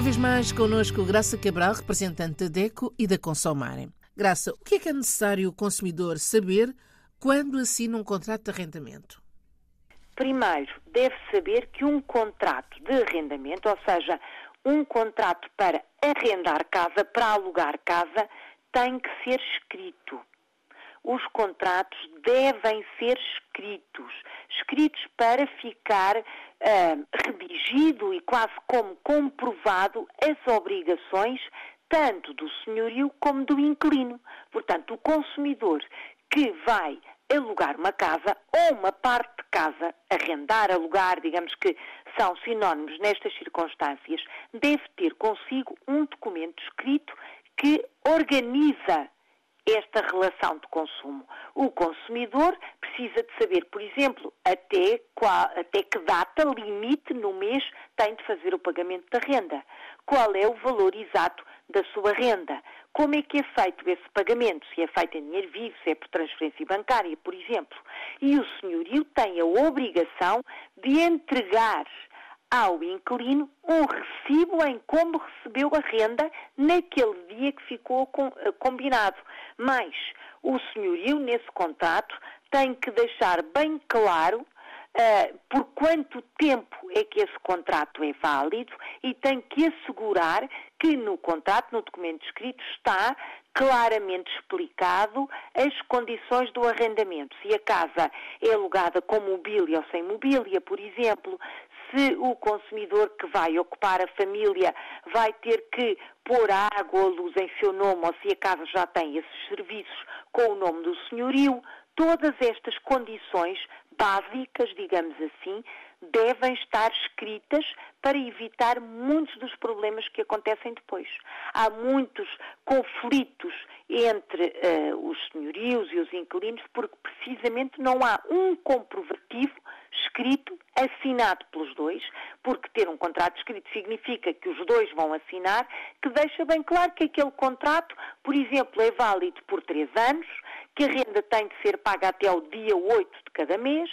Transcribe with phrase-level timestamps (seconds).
[0.00, 3.92] Uma vez mais, connosco Graça Cabral, representante da DECO e da Consomarem.
[4.16, 6.74] Graça, o que é que é necessário o consumidor saber
[7.20, 9.22] quando assina um contrato de arrendamento?
[10.16, 14.18] Primeiro, deve saber que um contrato de arrendamento, ou seja,
[14.64, 18.26] um contrato para arrendar casa, para alugar casa,
[18.72, 20.18] tem que ser escrito.
[21.02, 24.12] Os contratos devem ser escritos,
[24.58, 31.40] escritos para ficar uh, redigido e quase como comprovado as obrigações
[31.88, 34.20] tanto do senhorio como do inquilino.
[34.52, 35.82] Portanto, o consumidor
[36.30, 36.98] que vai
[37.32, 41.76] alugar uma casa ou uma parte de casa, arrendar, alugar, digamos que
[42.18, 47.14] são sinónimos nestas circunstâncias, deve ter consigo um documento escrito
[47.56, 49.08] que organiza
[49.76, 51.26] esta relação de consumo.
[51.54, 57.62] O consumidor precisa de saber, por exemplo, até, qual, até que data limite no mês
[57.96, 59.62] tem de fazer o pagamento da renda,
[60.06, 62.60] qual é o valor exato da sua renda,
[62.92, 65.94] como é que é feito esse pagamento, se é feito em dinheiro vivo, se é
[65.94, 67.78] por transferência bancária, por exemplo.
[68.20, 70.42] E o senhorio tem a obrigação
[70.82, 71.86] de entregar
[72.50, 79.16] ao inquilino um recibo em como recebeu a renda naquele dia que ficou eh, combinado.
[79.56, 79.94] Mas
[80.42, 82.14] o senhorio, nesse contrato,
[82.50, 88.72] tem que deixar bem claro uh, por quanto tempo é que esse contrato é válido
[89.02, 90.48] e tem que assegurar
[90.78, 93.16] que no contrato, no documento escrito, está
[93.52, 97.36] claramente explicado as condições do arrendamento.
[97.42, 101.38] Se a casa é alugada com mobília ou sem mobília, por exemplo,
[101.90, 104.74] se o consumidor que vai ocupar a família
[105.12, 108.86] vai ter que pôr água ou luz em seu nome ou se a casa já
[108.86, 111.62] tem esses serviços com o nome do senhorio,
[111.96, 113.58] todas estas condições
[113.98, 115.62] básicas, digamos assim,
[116.12, 117.64] devem estar escritas
[118.00, 121.06] para evitar muitos dos problemas que acontecem depois.
[121.52, 122.26] Há muitos
[122.64, 123.52] conflitos
[123.88, 129.54] entre uh, os senhorios e os inquilinos porque precisamente não há um comprovativo
[129.92, 132.02] escrito, assinado pelos dois,
[132.42, 135.66] porque ter um contrato escrito significa que os dois vão assinar,
[136.02, 140.26] que deixa bem claro que aquele contrato, por exemplo, é válido por três anos,
[140.74, 143.90] que a renda tem de ser paga até o dia 8 de cada mês,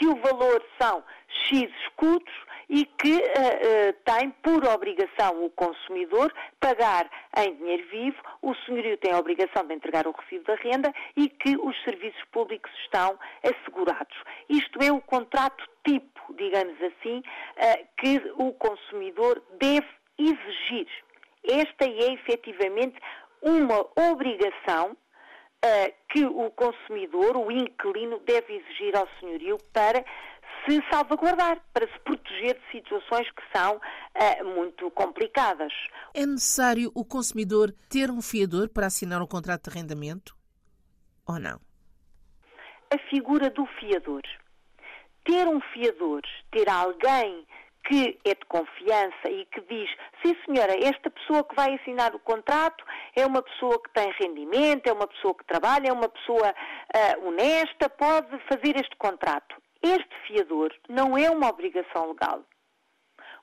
[0.00, 2.32] que o valor são X escudos
[2.70, 8.96] e que uh, uh, tem por obrigação o consumidor pagar em dinheiro vivo, o senhorio
[8.96, 13.18] tem a obrigação de entregar o recibo da renda e que os serviços públicos estão
[13.44, 14.16] assegurados.
[14.48, 19.86] Isto é o contrato tipo, digamos assim, uh, que o consumidor deve
[20.18, 20.88] exigir.
[21.44, 22.98] Esta é efetivamente
[23.42, 24.96] uma obrigação
[25.64, 30.04] uh, que o consumidor, o inquilino, deve exigir ao senhorio para
[30.64, 35.72] se salvaguardar, para se proteger de situações que são uh, muito complicadas.
[36.14, 40.36] É necessário o consumidor ter um fiador para assinar um contrato de arrendamento?
[41.26, 41.60] Ou não?
[42.92, 44.22] A figura do fiador.
[45.24, 47.46] Ter um fiador, ter alguém
[47.84, 49.90] que é de confiança e que diz,
[50.22, 52.84] sim senhora, esta pessoa que vai assinar o contrato
[53.16, 57.26] é uma pessoa que tem rendimento, é uma pessoa que trabalha, é uma pessoa uh,
[57.26, 59.56] honesta, pode fazer este contrato.
[59.82, 62.44] Este fiador não é uma obrigação legal.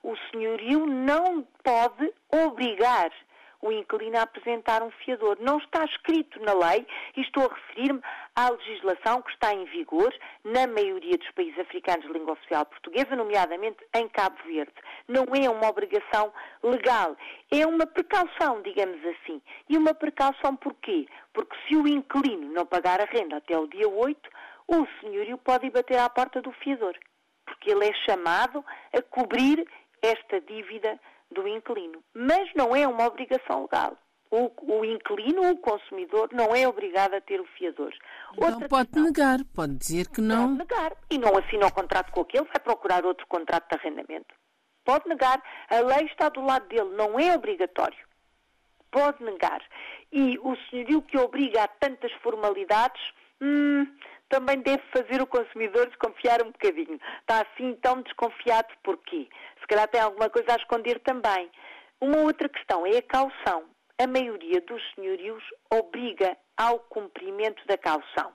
[0.02, 3.10] O senhorio não pode obrigar
[3.60, 5.36] o inquilino a apresentar um fiador.
[5.40, 6.86] Não está escrito na lei
[7.16, 8.00] e estou a referir-me
[8.34, 10.14] à legislação que está em vigor
[10.44, 14.74] na maioria dos países africanos de língua oficial portuguesa, nomeadamente em Cabo Verde.
[15.08, 16.32] Não é uma obrigação
[16.62, 17.16] legal,
[17.50, 19.42] é uma precaução, digamos assim.
[19.68, 21.06] E uma precaução porquê?
[21.32, 24.30] Porque se o inquilino não pagar a renda até o dia 8,
[24.68, 26.94] o senhorio pode ir bater à porta do fiador,
[27.44, 29.66] porque ele é chamado a cobrir
[30.02, 31.00] esta dívida
[31.30, 32.02] do inquilino.
[32.14, 33.96] Mas não é uma obrigação legal.
[34.30, 37.94] O, o inquilino, o consumidor, não é obrigado a ter o fiador.
[38.36, 40.48] Outra não pode questão, negar, pode dizer que não.
[40.48, 40.92] Pode negar.
[41.10, 44.34] E não assina o contrato com aquele, vai procurar outro contrato de arrendamento.
[44.84, 45.42] Pode negar.
[45.70, 47.98] A lei está do lado dele, não é obrigatório.
[48.90, 49.62] Pode negar.
[50.12, 53.02] E o senhorio que obriga a tantas formalidades,
[53.40, 53.86] hum,
[54.28, 57.00] também deve fazer o consumidor desconfiar um bocadinho.
[57.20, 59.28] Está assim tão desconfiado porquê?
[59.60, 61.50] Se calhar tem alguma coisa a esconder também.
[62.00, 63.64] Uma outra questão é a caução.
[64.00, 68.32] A maioria dos senhorios obriga ao cumprimento da caução.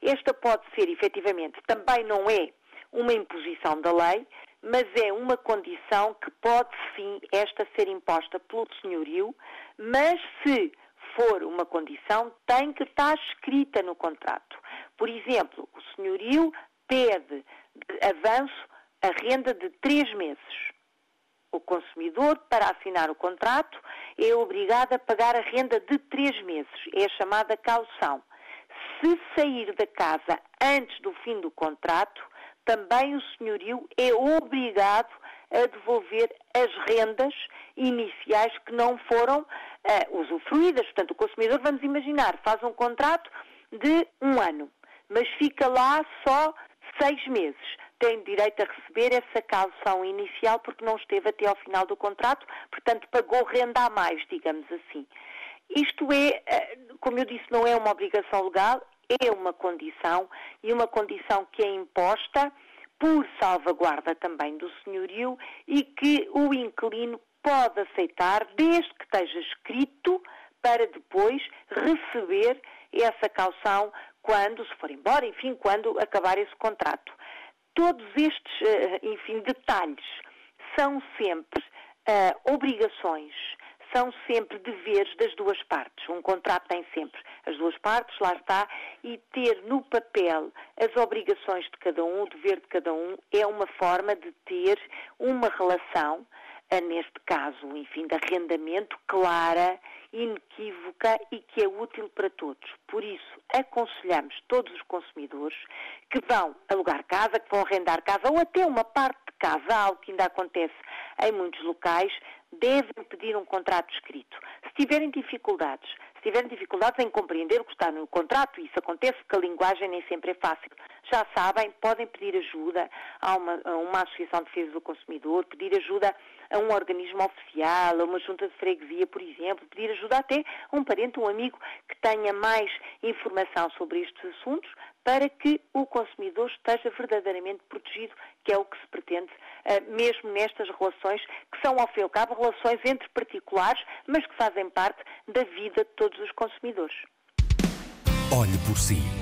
[0.00, 2.50] Esta pode ser, efetivamente, também não é
[2.92, 4.26] uma imposição da lei,
[4.62, 9.34] mas é uma condição que pode sim esta ser imposta pelo senhorio,
[9.76, 10.72] mas se
[11.16, 14.58] for uma condição, tem que estar escrita no contrato.
[14.96, 16.52] Por exemplo, o senhorio
[16.86, 17.44] pede
[17.74, 18.68] de avanço
[19.02, 20.72] a renda de três meses.
[21.50, 23.78] O consumidor, para assinar o contrato,
[24.18, 26.72] é obrigado a pagar a renda de três meses.
[26.94, 28.22] É a chamada caução.
[29.00, 32.22] Se sair da casa antes do fim do contrato,
[32.64, 35.10] também o senhorio é obrigado
[35.50, 37.34] a devolver as rendas
[37.76, 40.84] iniciais que não foram uh, usufruídas.
[40.86, 43.30] Portanto, o consumidor, vamos imaginar, faz um contrato
[43.72, 44.70] de um ano,
[45.12, 46.54] mas fica lá só
[47.00, 47.76] seis meses.
[47.98, 52.46] Tem direito a receber essa calção inicial porque não esteve até ao final do contrato,
[52.70, 55.06] portanto, pagou renda a mais, digamos assim.
[55.70, 58.82] Isto é, eh, como eu disse, não é uma obrigação legal,
[59.20, 60.28] é uma condição
[60.62, 62.52] e uma condição que é imposta
[62.98, 70.22] por salvaguarda também do senhorio e que o inquilino pode aceitar desde que esteja escrito
[70.62, 72.60] para depois receber
[72.92, 77.12] essa calção quando se for embora, enfim, quando acabar esse contrato.
[77.74, 80.04] Todos estes, eh, enfim, detalhes
[80.76, 81.62] são sempre
[82.08, 83.34] uh, obrigações
[83.94, 86.08] são sempre deveres das duas partes.
[86.08, 88.66] Um contrato tem sempre as duas partes, lá está,
[89.04, 93.46] e ter no papel as obrigações de cada um, o dever de cada um, é
[93.46, 94.78] uma forma de ter
[95.18, 96.26] uma relação,
[96.80, 99.78] neste caso, enfim, de arrendamento clara,
[100.12, 102.70] inequívoca e que é útil para todos.
[102.86, 105.56] Por isso, aconselhamos todos os consumidores
[106.10, 110.00] que vão alugar casa, que vão arrendar casa ou até uma parte de casa, algo
[110.00, 110.74] que ainda acontece
[111.24, 112.12] em muitos locais,
[112.52, 114.36] devem pedir um contrato escrito.
[114.68, 119.14] Se tiverem dificuldades, se tiverem dificuldades em compreender o que está no contrato, isso acontece
[119.24, 120.70] porque a linguagem nem sempre é fácil,
[121.10, 122.88] já sabem, podem pedir ajuda
[123.20, 126.14] a uma, a uma associação de defesa do consumidor, pedir ajuda
[126.50, 130.76] a um organismo oficial, a uma junta de freguesia, por exemplo, pedir ajuda até a
[130.76, 131.58] um parente, um amigo
[131.88, 132.70] que tenha mais
[133.02, 134.70] informação sobre estes assuntos
[135.04, 138.14] para que o consumidor esteja verdadeiramente protegido,
[138.44, 139.30] que é o que se pretende,
[139.64, 141.20] eh, mesmo nestas relações
[141.50, 145.42] que são, ao fim e ao cabo, relações entre particulares, mas que fazem parte da
[145.42, 146.96] vida de todos os consumidores.
[148.32, 149.21] Olhe por si.